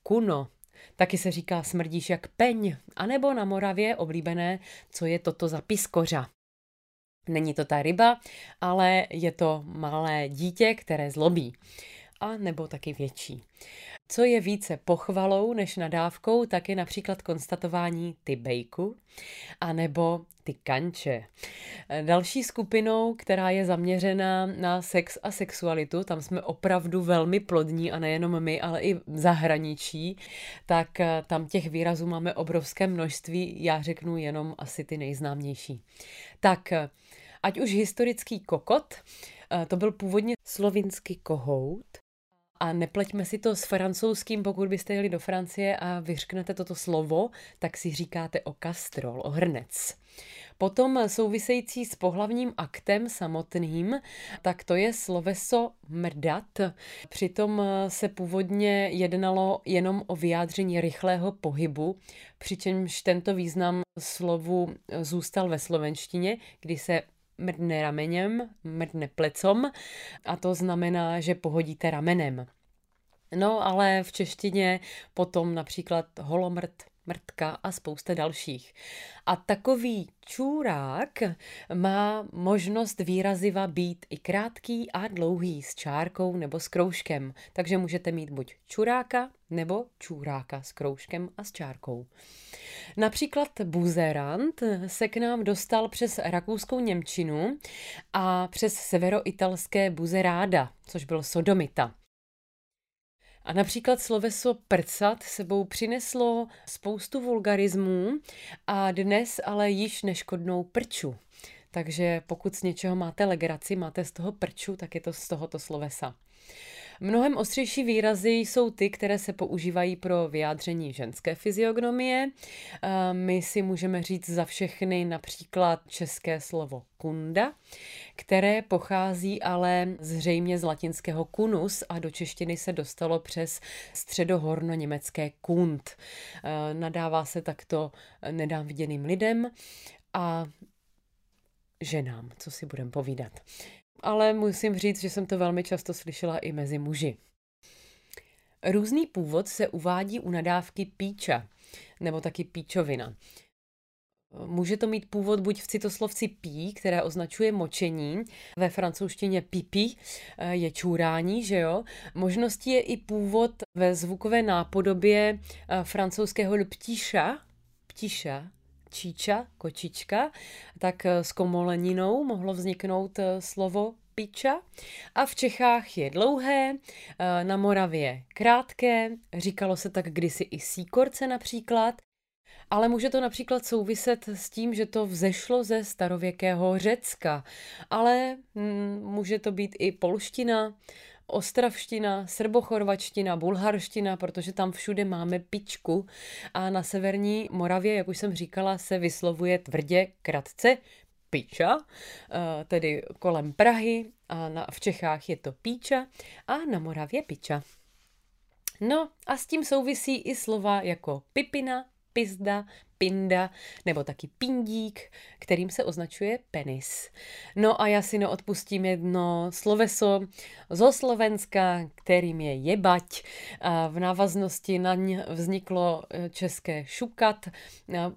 kuno, 0.04 0.48
taky 0.96 1.18
se 1.18 1.32
říká 1.32 1.64
smrdíš 1.64 2.10
jak 2.10 2.28
peň, 2.28 2.76
anebo 2.96 3.34
na 3.34 3.46
Moravě 3.46 3.96
oblíbené, 3.96 4.60
co 4.90 5.06
je 5.06 5.20
toto 5.20 5.48
za 5.48 5.62
piskořa. 5.62 6.30
Není 7.30 7.54
to 7.54 7.66
ta 7.66 7.82
ryba, 7.82 8.20
ale 8.62 9.08
je 9.10 9.32
to 9.32 9.64
malé 9.66 10.30
dítě, 10.30 10.74
které 10.74 11.12
zlobí. 11.12 11.54
A 12.20 12.38
nebo 12.38 12.68
taky 12.68 12.94
větší. 12.94 13.44
Co 14.08 14.24
je 14.24 14.42
více 14.42 14.80
pochvalou 14.86 15.54
než 15.54 15.78
nadávkou, 15.78 16.46
tak 16.46 16.70
je 16.70 16.76
například 16.76 17.22
konstatování 17.22 18.16
ty 18.24 18.36
bejku, 18.36 18.98
anebo 19.62 20.22
ty 20.44 20.54
kanče. 20.54 21.24
Další 22.02 22.44
skupinou, 22.44 23.14
která 23.14 23.50
je 23.50 23.66
zaměřená 23.66 24.46
na 24.46 24.82
sex 24.82 25.18
a 25.24 25.32
sexualitu, 25.32 26.04
tam 26.04 26.22
jsme 26.22 26.42
opravdu 26.42 27.02
velmi 27.02 27.40
plodní 27.40 27.92
a 27.92 28.00
nejenom 28.00 28.40
my, 28.40 28.62
ale 28.62 28.82
i 28.82 29.00
zahraničí, 29.08 30.18
tak 30.66 31.00
eh, 31.00 31.24
tam 31.28 31.48
těch 31.48 31.70
výrazů 31.70 32.08
máme 32.08 32.34
obrovské 32.34 32.88
množství, 32.88 33.64
já 33.64 33.82
řeknu 33.82 34.18
jenom 34.18 34.56
asi 34.58 34.84
ty 34.84 34.98
nejznámější. 34.98 35.82
Tak 36.40 36.72
eh, 36.72 36.90
ať 37.44 37.60
už 37.60 37.72
historický 37.72 38.40
kokot, 38.40 38.94
eh, 39.52 39.66
to 39.66 39.78
byl 39.78 39.92
původně 39.92 40.36
slovinský 40.48 41.16
kohout, 41.16 41.86
a 42.60 42.74
nepleťme 42.74 43.26
si 43.26 43.38
to 43.38 43.56
s 43.56 43.66
francouzským, 43.66 44.44
pokud 44.44 44.70
byste 44.70 44.94
jeli 44.94 45.10
do 45.10 45.20
Francie 45.20 45.78
a 45.78 46.00
vyřknete 46.00 46.54
toto 46.54 46.76
slovo, 46.76 47.30
tak 47.60 47.78
si 47.78 47.92
říkáte 47.92 48.42
o 48.42 48.54
kastrol, 48.54 49.22
o 49.26 49.30
hrnec. 49.30 49.96
Potom 50.58 51.00
související 51.08 51.86
s 51.86 51.96
pohlavním 51.96 52.54
aktem 52.58 53.10
samotným, 53.10 53.96
tak 54.42 54.64
to 54.64 54.76
je 54.76 54.94
sloveso 54.94 55.72
mrdat. 55.90 56.60
Přitom 57.10 57.62
se 57.88 58.10
původně 58.10 58.90
jednalo 58.92 59.62
jenom 59.66 60.04
o 60.08 60.16
vyjádření 60.16 60.82
rychlého 60.82 61.32
pohybu, 61.32 62.00
přičemž 62.38 63.02
tento 63.02 63.36
význam 63.36 63.82
slovu 64.00 64.76
zůstal 65.02 65.50
ve 65.50 65.60
slovenštině, 65.60 66.38
kdy 66.62 66.78
se 66.78 67.02
mrdne 67.38 67.82
ramenem, 67.82 68.50
mrdne 68.64 69.08
plecom 69.08 69.72
a 70.26 70.36
to 70.36 70.56
znamená, 70.56 71.20
že 71.20 71.36
pohodíte 71.36 71.92
ramenem. 71.92 72.46
No 73.36 73.68
ale 73.68 74.04
v 74.04 74.12
češtině 74.12 74.80
potom 75.14 75.56
například 75.56 76.06
holomrt, 76.20 76.84
mrtka 77.06 77.50
a 77.50 77.72
spousta 77.72 78.14
dalších. 78.14 78.74
A 79.26 79.36
takový 79.36 80.10
čůrák 80.26 81.20
má 81.74 82.28
možnost 82.32 83.00
výraziva 83.00 83.68
být 83.68 84.06
i 84.10 84.18
krátký 84.18 84.92
a 84.92 85.08
dlouhý 85.08 85.62
s 85.62 85.76
čárkou 85.76 86.36
nebo 86.36 86.60
s 86.60 86.68
kroužkem. 86.68 87.34
Takže 87.54 87.78
můžete 87.78 88.12
mít 88.12 88.30
buď 88.30 88.56
čuráka 88.68 89.30
nebo 89.50 89.86
čůráka 90.00 90.62
s 90.62 90.72
kroužkem 90.72 91.30
a 91.38 91.44
s 91.44 91.52
čárkou. 91.52 92.06
Například 92.98 93.50
buzerant 93.64 94.64
se 94.88 95.08
k 95.08 95.18
nám 95.18 95.44
dostal 95.44 95.90
přes 95.90 96.20
rakouskou 96.24 96.80
Němčinu 96.80 97.58
a 98.14 98.48
přes 98.48 98.74
severoitalské 98.74 99.90
buzeráda, 99.92 100.72
což 100.88 101.06
byl 101.06 101.24
sodomita. 101.24 101.94
A 103.46 103.54
například 103.54 104.02
sloveso 104.02 104.54
prcat 104.68 105.24
sebou 105.24 105.64
přineslo 105.64 106.48
spoustu 106.66 107.22
vulgarismů 107.22 108.12
a 108.68 108.92
dnes 108.92 109.42
ale 109.46 109.70
již 109.70 110.04
neškodnou 110.04 110.64
prču. 110.64 111.16
Takže 111.72 112.22
pokud 112.28 112.56
z 112.56 112.64
něčeho 112.64 112.96
máte 112.96 113.26
legraci, 113.26 113.76
máte 113.76 114.06
z 114.06 114.12
toho 114.12 114.32
prču, 114.32 114.76
tak 114.76 114.96
je 114.96 115.02
to 115.02 115.14
z 115.14 115.28
tohoto 115.28 115.60
slovesa. 115.60 116.16
Mnohem 117.00 117.38
ostřejší 117.38 117.84
výrazy 117.84 118.30
jsou 118.30 118.72
ty, 118.72 118.90
které 118.90 119.20
se 119.20 119.34
používají 119.34 119.96
pro 119.96 120.28
vyjádření 120.28 120.94
ženské 120.94 121.36
fyziognomie. 121.36 122.32
My 123.12 123.42
si 123.42 123.62
můžeme 123.62 124.04
říct 124.04 124.30
za 124.30 124.46
všechny 124.46 125.06
například 125.06 125.82
české 125.88 126.42
slovo 126.42 126.84
kunda, 126.98 127.54
které 128.16 128.62
pochází 128.62 129.42
ale 129.42 129.88
zřejmě 130.00 130.58
z 130.58 130.64
latinského 130.64 131.26
kunus 131.26 131.84
a 131.90 132.00
do 132.00 132.12
češtiny 132.12 132.58
se 132.58 132.74
dostalo 132.74 133.20
přes 133.20 133.62
středohorno-německé 133.94 135.32
kund. 135.42 135.90
Nadává 136.74 137.26
se 137.26 137.42
takto 137.42 137.92
nedám 138.32 138.68
viděným 138.68 139.06
lidem 139.06 139.52
a 140.14 140.46
ženám, 141.82 142.30
co 142.38 142.52
si 142.52 142.66
budem 142.66 142.92
povídat 142.92 143.40
ale 144.06 144.34
musím 144.34 144.76
říct, 144.76 145.02
že 145.02 145.10
jsem 145.10 145.26
to 145.26 145.38
velmi 145.38 145.64
často 145.64 145.94
slyšela 145.94 146.38
i 146.38 146.52
mezi 146.52 146.78
muži. 146.78 147.18
Různý 148.72 149.06
původ 149.06 149.48
se 149.48 149.68
uvádí 149.68 150.20
u 150.20 150.32
nadávky 150.32 150.86
píča, 150.86 151.48
nebo 152.00 152.22
taky 152.22 152.44
píčovina. 152.44 153.16
Může 154.46 154.78
to 154.78 154.88
mít 154.88 155.10
původ 155.10 155.40
buď 155.40 155.62
v 155.62 155.68
citoslovci 155.68 156.28
pí, 156.28 156.74
které 156.74 157.04
označuje 157.04 157.52
močení, 157.52 158.24
ve 158.58 158.70
francouzštině 158.70 159.42
pipi 159.42 159.88
eh, 160.38 160.56
je 160.56 160.72
čůrání, 160.72 161.44
že 161.44 161.60
jo. 161.60 161.84
Možností 162.16 162.70
je 162.70 162.82
i 162.82 162.98
původ 162.98 163.52
ve 163.76 163.96
zvukové 163.96 164.44
nápodobě 164.44 165.40
eh, 165.70 165.84
francouzského 165.84 166.56
ptíša, 166.66 167.40
ptíša, 167.88 168.52
číča, 168.96 169.48
kočička, 169.58 170.32
tak 170.80 171.06
eh, 171.06 171.24
s 171.24 171.32
komoleninou 171.32 172.24
mohlo 172.24 172.54
vzniknout 172.54 173.20
eh, 173.20 173.42
slovo 173.44 174.00
piča. 174.16 174.62
A 175.16 175.26
v 175.26 175.36
Čechách 175.36 175.98
je 175.98 176.10
dlouhé, 176.10 176.74
eh, 176.74 177.44
na 177.44 177.58
Moravě 177.58 178.24
krátké, 178.34 179.10
říkalo 179.34 179.76
se 179.76 179.90
tak 179.90 180.06
kdysi 180.10 180.44
i 180.44 180.60
síkorce 180.60 181.28
například, 181.28 181.96
ale 182.70 182.88
může 182.88 183.10
to 183.10 183.22
například 183.22 183.66
souviset 183.66 184.28
s 184.28 184.50
tím, 184.50 184.74
že 184.74 184.86
to 184.86 185.06
vzešlo 185.06 185.64
ze 185.64 185.84
starověkého 185.84 186.80
Řecka, 186.80 187.44
ale 187.90 188.38
hm, 188.56 189.02
může 189.04 189.40
to 189.40 189.52
být 189.52 189.76
i 189.80 189.92
polština, 189.92 190.74
ostravština, 191.28 192.28
srbochorvačtina, 192.28 193.36
bulharština, 193.36 194.18
protože 194.18 194.54
tam 194.54 194.72
všude 194.72 195.06
máme 195.06 195.40
pičku 195.40 196.06
a 196.54 196.70
na 196.70 196.84
severní 196.84 197.50
Moravě, 197.52 197.94
jak 197.94 198.08
už 198.08 198.18
jsem 198.18 198.34
říkala, 198.34 198.78
se 198.78 199.00
vyslovuje 199.00 199.60
tvrdě 199.60 200.08
kratce 200.22 200.78
píča, 201.30 201.78
eh, 201.80 202.66
tedy 202.66 203.04
kolem 203.20 203.54
Prahy 203.54 204.12
a 204.30 204.50
na, 204.50 204.68
v 204.72 204.80
Čechách 204.80 205.30
je 205.30 205.38
to 205.38 205.52
píča 205.52 206.08
a 206.48 206.58
na 206.58 206.80
Moravě 206.80 207.22
piča. 207.22 207.64
No 208.82 209.10
a 209.28 209.38
s 209.38 209.46
tím 209.46 209.66
souvisí 209.66 210.22
i 210.22 210.36
slova 210.36 210.82
jako 210.82 211.24
pipina, 211.34 211.86
pizda, 212.14 212.66
pinda 212.98 213.50
nebo 213.86 214.04
taky 214.04 214.30
pindík, 214.38 215.12
kterým 215.40 215.70
se 215.70 215.84
označuje 215.84 216.40
penis. 216.52 217.10
No 217.56 217.82
a 217.82 217.88
já 217.88 218.02
si 218.02 218.18
neodpustím 218.18 218.86
jedno 218.86 219.48
sloveso 219.50 220.20
zo 220.70 220.92
Slovenska, 220.92 221.90
kterým 221.96 222.42
je 222.42 222.54
jebať. 222.54 223.24
A 223.62 223.88
v 223.88 224.00
návaznosti 224.00 224.80
na 224.80 224.96
ň 224.96 225.24
vzniklo 225.30 226.04
e, 226.10 226.30
české 226.30 226.86
šukat, 226.86 227.50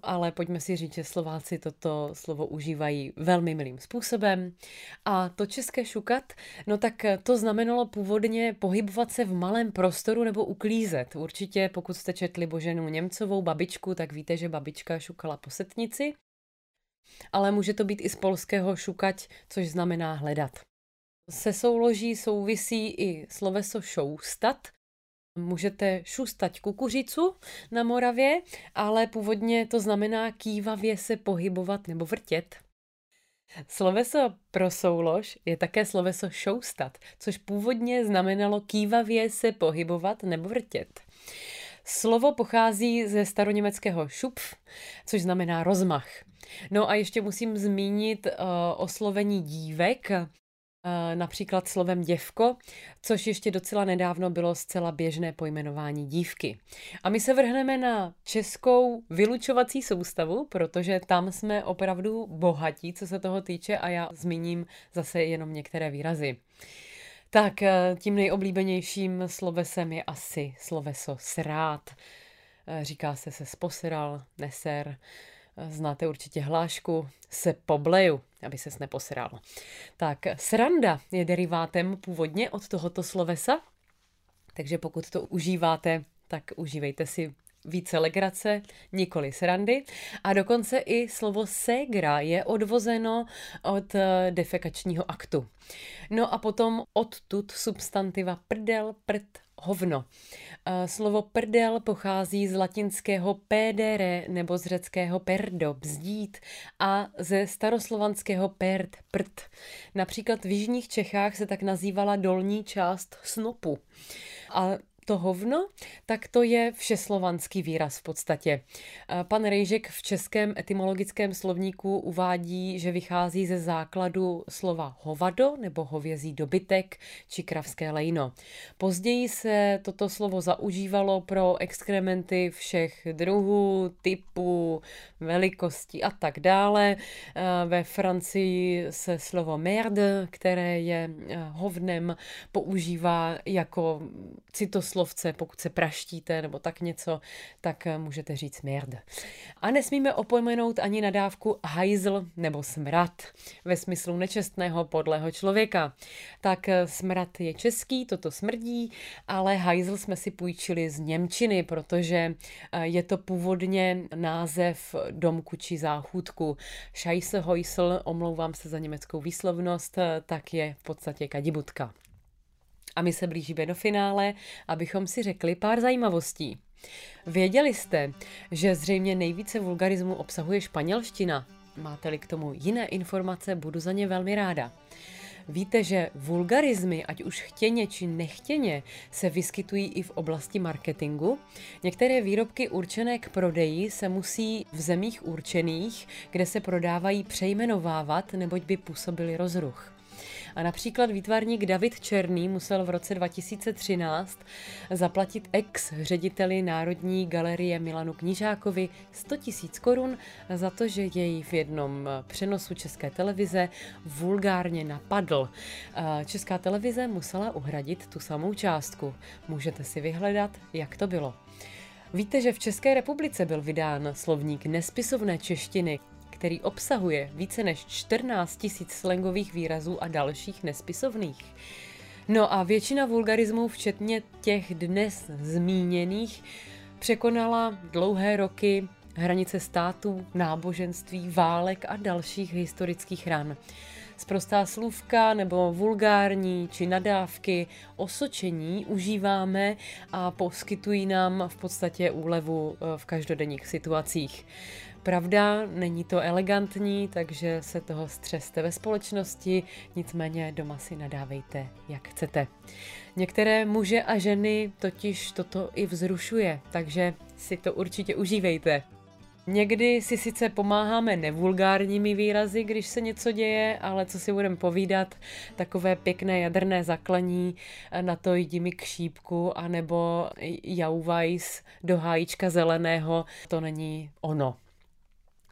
ale 0.02 0.32
pojďme 0.32 0.60
si 0.60 0.76
říct, 0.76 0.94
že 0.94 1.04
Slováci 1.04 1.58
toto 1.58 2.10
slovo 2.12 2.46
užívají 2.46 3.12
velmi 3.16 3.54
milým 3.54 3.78
způsobem. 3.78 4.52
A 5.04 5.28
to 5.28 5.46
české 5.46 5.84
šukat, 5.84 6.32
no 6.66 6.78
tak 6.78 6.94
to 7.22 7.38
znamenalo 7.38 7.86
původně 7.86 8.56
pohybovat 8.58 9.12
se 9.12 9.24
v 9.24 9.34
malém 9.34 9.72
prostoru 9.72 10.24
nebo 10.24 10.44
uklízet. 10.44 11.16
Určitě, 11.16 11.70
pokud 11.74 11.96
jste 11.96 12.12
četli 12.12 12.46
Boženu 12.46 12.88
Němcovou 12.88 13.42
babičku, 13.42 13.94
tak 13.94 14.12
víte, 14.12 14.36
že 14.36 14.48
babička 14.48 14.67
babička 14.68 14.98
šukala 14.98 15.36
po 15.36 15.50
setnici, 15.50 16.14
ale 17.32 17.50
může 17.50 17.74
to 17.74 17.84
být 17.84 18.00
i 18.00 18.08
z 18.08 18.16
polského 18.16 18.76
šukať, 18.76 19.28
což 19.48 19.68
znamená 19.68 20.14
hledat. 20.14 20.60
Se 21.30 21.52
souloží 21.52 22.16
souvisí 22.16 22.90
i 22.90 23.26
sloveso 23.30 23.80
šoustat. 23.80 24.68
Můžete 25.38 26.02
šustať 26.04 26.60
kukuřicu 26.60 27.36
na 27.70 27.82
Moravě, 27.82 28.42
ale 28.74 29.06
původně 29.06 29.66
to 29.66 29.80
znamená 29.80 30.32
kývavě 30.32 30.96
se 30.96 31.16
pohybovat 31.16 31.88
nebo 31.88 32.04
vrtět. 32.04 32.56
Sloveso 33.68 34.34
pro 34.50 34.70
soulož 34.70 35.38
je 35.44 35.56
také 35.56 35.84
sloveso 35.84 36.30
šoustat, 36.30 36.98
což 37.18 37.38
původně 37.38 38.04
znamenalo 38.04 38.60
kývavě 38.60 39.30
se 39.30 39.52
pohybovat 39.52 40.22
nebo 40.22 40.48
vrtět. 40.48 41.00
Slovo 41.90 42.34
pochází 42.34 43.06
ze 43.06 43.26
staroněmeckého 43.26 44.08
šupf, 44.08 44.54
což 45.06 45.22
znamená 45.22 45.62
rozmach. 45.62 46.08
No 46.70 46.90
a 46.90 46.94
ještě 46.94 47.22
musím 47.22 47.56
zmínit 47.56 48.26
uh, 48.26 48.32
oslovení 48.76 49.42
dívek, 49.42 50.10
uh, 50.10 50.18
například 51.14 51.68
slovem 51.68 52.00
děvko, 52.00 52.56
což 53.02 53.26
ještě 53.26 53.50
docela 53.50 53.84
nedávno 53.84 54.30
bylo 54.30 54.54
zcela 54.54 54.92
běžné 54.92 55.32
pojmenování 55.32 56.06
dívky. 56.06 56.58
A 57.02 57.08
my 57.08 57.20
se 57.20 57.34
vrhneme 57.34 57.78
na 57.78 58.14
českou 58.24 59.02
vylučovací 59.10 59.82
soustavu, 59.82 60.46
protože 60.46 61.00
tam 61.06 61.32
jsme 61.32 61.64
opravdu 61.64 62.26
bohatí, 62.26 62.92
co 62.92 63.06
se 63.06 63.20
toho 63.20 63.40
týče 63.42 63.78
a 63.78 63.88
já 63.88 64.08
zmíním 64.12 64.66
zase 64.94 65.22
jenom 65.22 65.52
některé 65.52 65.90
výrazy. 65.90 66.36
Tak 67.30 67.62
eh, 67.62 67.96
tím 68.00 68.14
nejoblíbenějším 68.14 69.22
slovesem 69.26 69.92
je 69.92 70.02
asi 70.02 70.54
sloveso 70.58 71.16
srát. 71.20 71.90
Eh, 72.66 72.84
říká 72.84 73.16
se 73.16 73.30
se 73.30 73.46
sposral, 73.46 74.22
neser. 74.38 74.98
Eh, 75.56 75.70
znáte 75.70 76.08
určitě 76.08 76.40
hlášku 76.40 77.08
se 77.30 77.52
pobleju, 77.52 78.20
aby 78.46 78.58
ses 78.58 78.78
neposral. 78.78 79.30
Tak 79.96 80.18
sranda 80.36 81.00
je 81.12 81.24
derivátem 81.24 81.96
původně 81.96 82.50
od 82.50 82.68
tohoto 82.68 83.02
slovesa, 83.02 83.60
takže 84.54 84.78
pokud 84.78 85.10
to 85.10 85.22
užíváte, 85.22 86.04
tak 86.28 86.44
užívejte 86.56 87.06
si 87.06 87.34
více 87.68 87.98
legrace, 87.98 88.62
nikoli 88.92 89.32
srandy. 89.32 89.84
A 90.24 90.32
dokonce 90.32 90.78
i 90.78 91.08
slovo 91.08 91.46
ségra 91.46 92.20
je 92.20 92.44
odvozeno 92.44 93.26
od 93.62 93.94
eh, 93.94 94.30
defekačního 94.30 95.10
aktu. 95.10 95.46
No 96.10 96.34
a 96.34 96.38
potom 96.38 96.82
odtud 96.92 97.50
substantiva 97.50 98.40
prdel, 98.48 98.94
prd, 99.06 99.38
hovno. 99.60 100.04
Eh, 100.66 100.88
slovo 100.88 101.22
prdel 101.22 101.80
pochází 101.80 102.48
z 102.48 102.54
latinského 102.54 103.34
pedere 103.34 104.24
nebo 104.28 104.58
z 104.58 104.66
řeckého 104.66 105.20
perdo, 105.20 105.74
bzdít 105.74 106.38
a 106.78 107.08
ze 107.18 107.46
staroslovanského 107.46 108.48
perd, 108.48 108.96
prd. 109.10 109.40
Například 109.94 110.44
v 110.44 110.50
jižních 110.50 110.88
Čechách 110.88 111.36
se 111.36 111.46
tak 111.46 111.62
nazývala 111.62 112.16
dolní 112.16 112.64
část 112.64 113.16
snopu. 113.22 113.78
A 114.50 114.70
to 115.08 115.18
hovno, 115.18 115.68
tak 116.06 116.28
to 116.28 116.42
je 116.42 116.72
všeslovanský 116.72 117.62
výraz 117.62 117.98
v 117.98 118.02
podstatě. 118.02 118.60
Pan 119.22 119.44
Rejžek 119.44 119.88
v 119.88 120.02
českém 120.02 120.54
etymologickém 120.58 121.34
slovníku 121.34 121.98
uvádí, 121.98 122.78
že 122.78 122.92
vychází 122.92 123.46
ze 123.46 123.58
základu 123.58 124.44
slova 124.48 124.96
hovado 125.00 125.56
nebo 125.56 125.84
hovězí 125.84 126.32
dobytek 126.32 126.96
či 127.28 127.42
kravské 127.42 127.90
lejno. 127.90 128.32
Později 128.78 129.28
se 129.28 129.80
toto 129.82 130.08
slovo 130.08 130.40
zaužívalo 130.40 131.20
pro 131.20 131.56
exkrementy 131.60 132.50
všech 132.50 133.08
druhů, 133.12 133.94
typů, 134.02 134.82
velikostí 135.20 136.02
a 136.02 136.10
tak 136.10 136.40
dále. 136.40 136.96
Ve 137.66 137.84
Francii 137.84 138.86
se 138.90 139.18
slovo 139.18 139.58
merde, 139.58 140.28
které 140.30 140.80
je 140.80 141.10
hovnem, 141.50 142.16
používá 142.52 143.38
jako 143.46 144.02
citoslovo 144.52 144.97
slovce, 144.98 145.32
pokud 145.32 145.60
se 145.60 145.70
praštíte 145.70 146.42
nebo 146.42 146.58
tak 146.58 146.80
něco, 146.80 147.20
tak 147.60 147.86
eh, 147.86 147.98
můžete 147.98 148.36
říct 148.36 148.62
merd. 148.62 148.94
A 149.62 149.70
nesmíme 149.70 150.14
opomenout 150.14 150.78
ani 150.78 151.00
nadávku 151.00 151.58
hajzl 151.64 152.26
nebo 152.36 152.62
smrad 152.62 153.22
ve 153.64 153.76
smyslu 153.76 154.16
nečestného 154.16 154.84
podlého 154.84 155.30
člověka. 155.30 155.92
Tak 156.40 156.68
eh, 156.68 156.86
smrad 156.86 157.40
je 157.40 157.54
český, 157.54 158.06
toto 158.06 158.30
smrdí, 158.30 158.92
ale 159.28 159.56
hajzl 159.56 159.96
jsme 159.96 160.16
si 160.16 160.30
půjčili 160.30 160.90
z 160.90 160.98
Němčiny, 160.98 161.62
protože 161.62 162.34
eh, 162.72 162.86
je 162.86 163.02
to 163.02 163.18
původně 163.18 164.02
název 164.14 164.94
domku 165.10 165.56
či 165.56 165.78
záchůdku. 165.78 166.56
Scheisse 166.94 167.44
omlouvám 168.04 168.54
se 168.54 168.68
za 168.68 168.78
německou 168.78 169.20
výslovnost, 169.20 169.98
tak 170.26 170.54
je 170.54 170.74
v 170.78 170.82
podstatě 170.82 171.28
kadibutka. 171.28 171.94
A 172.96 173.02
my 173.02 173.12
se 173.12 173.26
blížíme 173.26 173.66
do 173.66 173.74
finále, 173.74 174.34
abychom 174.68 175.06
si 175.06 175.22
řekli 175.22 175.54
pár 175.54 175.80
zajímavostí. 175.80 176.58
Věděli 177.26 177.74
jste, 177.74 178.12
že 178.50 178.74
zřejmě 178.74 179.14
nejvíce 179.14 179.60
vulgarismu 179.60 180.14
obsahuje 180.14 180.60
španělština? 180.60 181.46
Máte-li 181.76 182.18
k 182.18 182.26
tomu 182.26 182.52
jiné 182.54 182.86
informace, 182.86 183.54
budu 183.54 183.80
za 183.80 183.92
ně 183.92 184.06
velmi 184.06 184.34
ráda. 184.34 184.72
Víte, 185.48 185.84
že 185.84 186.10
vulgarizmy, 186.14 187.04
ať 187.06 187.22
už 187.22 187.40
chtěně 187.40 187.86
či 187.86 188.06
nechtěně, 188.06 188.82
se 189.10 189.30
vyskytují 189.30 189.92
i 189.92 190.02
v 190.02 190.10
oblasti 190.10 190.58
marketingu? 190.58 191.38
Některé 191.82 192.20
výrobky 192.20 192.68
určené 192.68 193.18
k 193.18 193.28
prodeji 193.28 193.90
se 193.90 194.08
musí 194.08 194.66
v 194.72 194.80
zemích 194.80 195.26
určených, 195.26 196.08
kde 196.30 196.46
se 196.46 196.60
prodávají, 196.60 197.24
přejmenovávat, 197.24 198.32
neboť 198.32 198.62
by 198.62 198.76
působily 198.76 199.36
rozruch. 199.36 199.97
A 200.56 200.62
například 200.62 201.10
výtvarník 201.10 201.66
David 201.66 202.00
Černý 202.00 202.48
musel 202.48 202.84
v 202.84 202.90
roce 202.90 203.14
2013 203.14 204.38
zaplatit 204.90 205.48
ex-řediteli 205.52 206.62
Národní 206.62 207.26
galerie 207.26 207.78
Milanu 207.78 208.12
Knížákovi 208.12 208.88
100 209.12 209.34
000 209.34 209.46
korun 209.80 210.18
za 210.54 210.70
to, 210.70 210.88
že 210.88 211.02
jej 211.02 211.42
v 211.42 211.52
jednom 211.52 212.08
přenosu 212.26 212.74
České 212.74 213.10
televize 213.10 213.68
vulgárně 214.06 214.84
napadl. 214.84 215.48
Česká 216.26 216.58
televize 216.58 217.06
musela 217.06 217.50
uhradit 217.50 218.06
tu 218.06 218.20
samou 218.20 218.54
částku. 218.54 219.14
Můžete 219.48 219.84
si 219.84 220.00
vyhledat, 220.00 220.50
jak 220.72 220.96
to 220.96 221.06
bylo. 221.06 221.34
Víte, 222.14 222.40
že 222.40 222.52
v 222.52 222.58
České 222.58 222.94
republice 222.94 223.46
byl 223.46 223.62
vydán 223.62 224.08
slovník 224.12 224.66
nespisovné 224.66 225.38
češtiny, 225.38 226.00
který 226.38 226.60
obsahuje 226.60 227.30
více 227.34 227.62
než 227.64 227.86
14 227.86 228.56
tisíc 228.56 228.92
slangových 228.92 229.52
výrazů 229.52 230.02
a 230.02 230.08
dalších 230.08 230.64
nespisovných. 230.64 231.44
No 232.28 232.52
a 232.52 232.62
většina 232.62 233.06
vulgarismů, 233.06 233.68
včetně 233.68 234.22
těch 234.40 234.74
dnes 234.74 235.30
zmíněných, 235.40 236.42
překonala 236.98 237.78
dlouhé 237.92 238.36
roky 238.36 238.88
hranice 239.14 239.60
států, 239.60 240.26
náboženství, 240.34 241.30
válek 241.30 241.84
a 241.88 241.96
dalších 241.96 242.54
historických 242.54 243.26
ran. 243.26 243.56
Sprostá 244.16 244.66
slůvka 244.66 245.34
nebo 245.34 245.72
vulgární 245.72 246.68
či 246.68 246.86
nadávky, 246.86 247.66
osočení 247.96 248.86
užíváme 248.86 249.76
a 250.12 250.30
poskytují 250.30 251.06
nám 251.06 251.44
v 251.48 251.56
podstatě 251.56 252.10
úlevu 252.10 252.76
eh, 252.76 252.98
v 252.98 253.04
každodenních 253.04 253.66
situacích. 253.66 254.46
Pravda, 255.08 255.66
není 255.66 256.04
to 256.04 256.20
elegantní, 256.20 257.08
takže 257.08 257.62
se 257.62 257.80
toho 257.80 258.08
střeste 258.08 258.62
ve 258.62 258.72
společnosti, 258.72 259.62
nicméně 259.96 260.52
doma 260.52 260.78
si 260.78 260.96
nadávejte, 260.96 261.66
jak 261.88 262.08
chcete. 262.08 262.46
Některé 263.16 263.64
muže 263.64 264.02
a 264.02 264.18
ženy 264.18 264.72
totiž 264.78 265.32
toto 265.32 265.70
i 265.74 265.86
vzrušuje, 265.86 266.60
takže 266.70 267.14
si 267.36 267.56
to 267.56 267.72
určitě 267.72 268.14
užívejte. 268.14 268.82
Někdy 269.46 270.02
si 270.02 270.16
sice 270.16 270.48
pomáháme 270.48 271.16
nevulgárními 271.16 272.14
výrazy, 272.14 272.64
když 272.64 272.86
se 272.86 273.00
něco 273.00 273.32
děje, 273.32 273.78
ale 273.78 274.06
co 274.06 274.18
si 274.18 274.32
budeme 274.32 274.56
povídat, 274.56 275.14
takové 275.56 275.96
pěkné 275.96 276.40
jaderné 276.40 276.84
zaklaní 276.84 277.54
na 278.00 278.16
to 278.16 278.34
jdi 278.34 278.60
mi 278.60 278.72
k 278.72 278.84
šípku, 278.84 279.58
anebo 279.58 280.30
jauvajs 280.62 281.62
do 281.84 281.98
hájíčka 281.98 282.50
zeleného, 282.50 283.24
to 283.48 283.60
není 283.60 284.10
ono. 284.20 284.56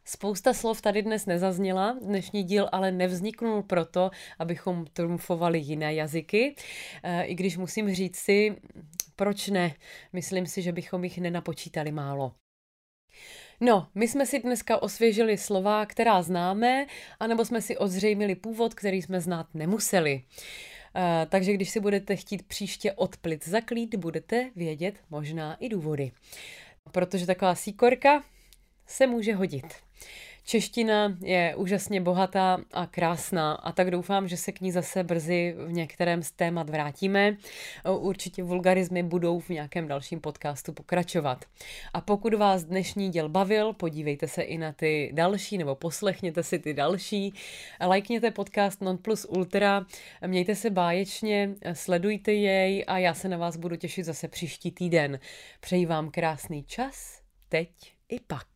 Spousta 0.08 0.54
slov 0.54 0.80
tady 0.80 1.02
dnes 1.02 1.26
nezazněla, 1.26 1.98
dnešní 2.02 2.42
díl 2.42 2.68
ale 2.72 2.92
nevzniknul 2.92 3.62
proto, 3.62 4.10
abychom 4.38 4.86
trumfovali 4.92 5.58
jiné 5.58 5.94
jazyky, 5.94 6.54
e, 7.02 7.24
i 7.24 7.34
když 7.34 7.56
musím 7.56 7.94
říct 7.94 8.16
si, 8.16 8.56
proč 9.16 9.48
ne, 9.48 9.74
myslím 10.12 10.46
si, 10.46 10.62
že 10.62 10.72
bychom 10.72 11.04
jich 11.04 11.18
nenapočítali 11.18 11.92
málo. 11.92 12.32
No, 13.60 13.88
my 13.94 14.08
jsme 14.08 14.26
si 14.26 14.38
dneska 14.38 14.82
osvěžili 14.82 15.38
slova, 15.38 15.86
která 15.86 16.22
známe, 16.22 16.86
anebo 17.20 17.44
jsme 17.44 17.62
si 17.62 17.76
ozřejmili 17.76 18.34
původ, 18.34 18.74
který 18.74 19.02
jsme 19.02 19.20
znát 19.20 19.46
nemuseli. 19.54 20.22
Uh, 20.22 21.02
takže 21.28 21.52
když 21.52 21.70
si 21.70 21.80
budete 21.80 22.16
chtít 22.16 22.42
příště 22.42 22.92
odplit 22.92 23.48
zaklít, 23.48 23.94
budete 23.94 24.50
vědět 24.56 24.94
možná 25.10 25.54
i 25.54 25.68
důvody. 25.68 26.12
Protože 26.92 27.26
taková 27.26 27.54
síkorka 27.54 28.24
se 28.86 29.06
může 29.06 29.34
hodit. 29.34 29.85
Čeština 30.48 31.16
je 31.22 31.54
úžasně 31.56 32.00
bohatá 32.00 32.58
a 32.72 32.86
krásná 32.86 33.52
a 33.52 33.72
tak 33.72 33.90
doufám, 33.90 34.28
že 34.28 34.36
se 34.36 34.52
k 34.52 34.60
ní 34.60 34.72
zase 34.72 35.04
brzy 35.04 35.54
v 35.66 35.72
některém 35.72 36.22
z 36.22 36.32
témat 36.32 36.70
vrátíme. 36.70 37.36
Určitě 37.98 38.42
vulgarizmy 38.42 39.02
budou 39.02 39.40
v 39.40 39.48
nějakém 39.48 39.88
dalším 39.88 40.20
podcastu 40.20 40.72
pokračovat. 40.72 41.44
A 41.94 42.00
pokud 42.00 42.34
vás 42.34 42.64
dnešní 42.64 43.10
děl 43.10 43.28
bavil, 43.28 43.72
podívejte 43.72 44.28
se 44.28 44.42
i 44.42 44.58
na 44.58 44.72
ty 44.72 45.10
další 45.14 45.58
nebo 45.58 45.74
poslechněte 45.74 46.42
si 46.42 46.58
ty 46.58 46.74
další. 46.74 47.34
Lajkněte 47.86 48.30
podcast 48.30 48.80
Non 48.80 48.98
Plus 48.98 49.26
Ultra, 49.28 49.86
mějte 50.26 50.54
se 50.54 50.70
báječně, 50.70 51.54
sledujte 51.72 52.32
jej 52.32 52.84
a 52.86 52.98
já 52.98 53.14
se 53.14 53.28
na 53.28 53.36
vás 53.36 53.56
budu 53.56 53.76
těšit 53.76 54.04
zase 54.04 54.28
příští 54.28 54.70
týden. 54.70 55.18
Přeji 55.60 55.86
vám 55.86 56.10
krásný 56.10 56.64
čas, 56.64 57.20
teď 57.48 57.70
i 58.08 58.20
pak. 58.20 58.46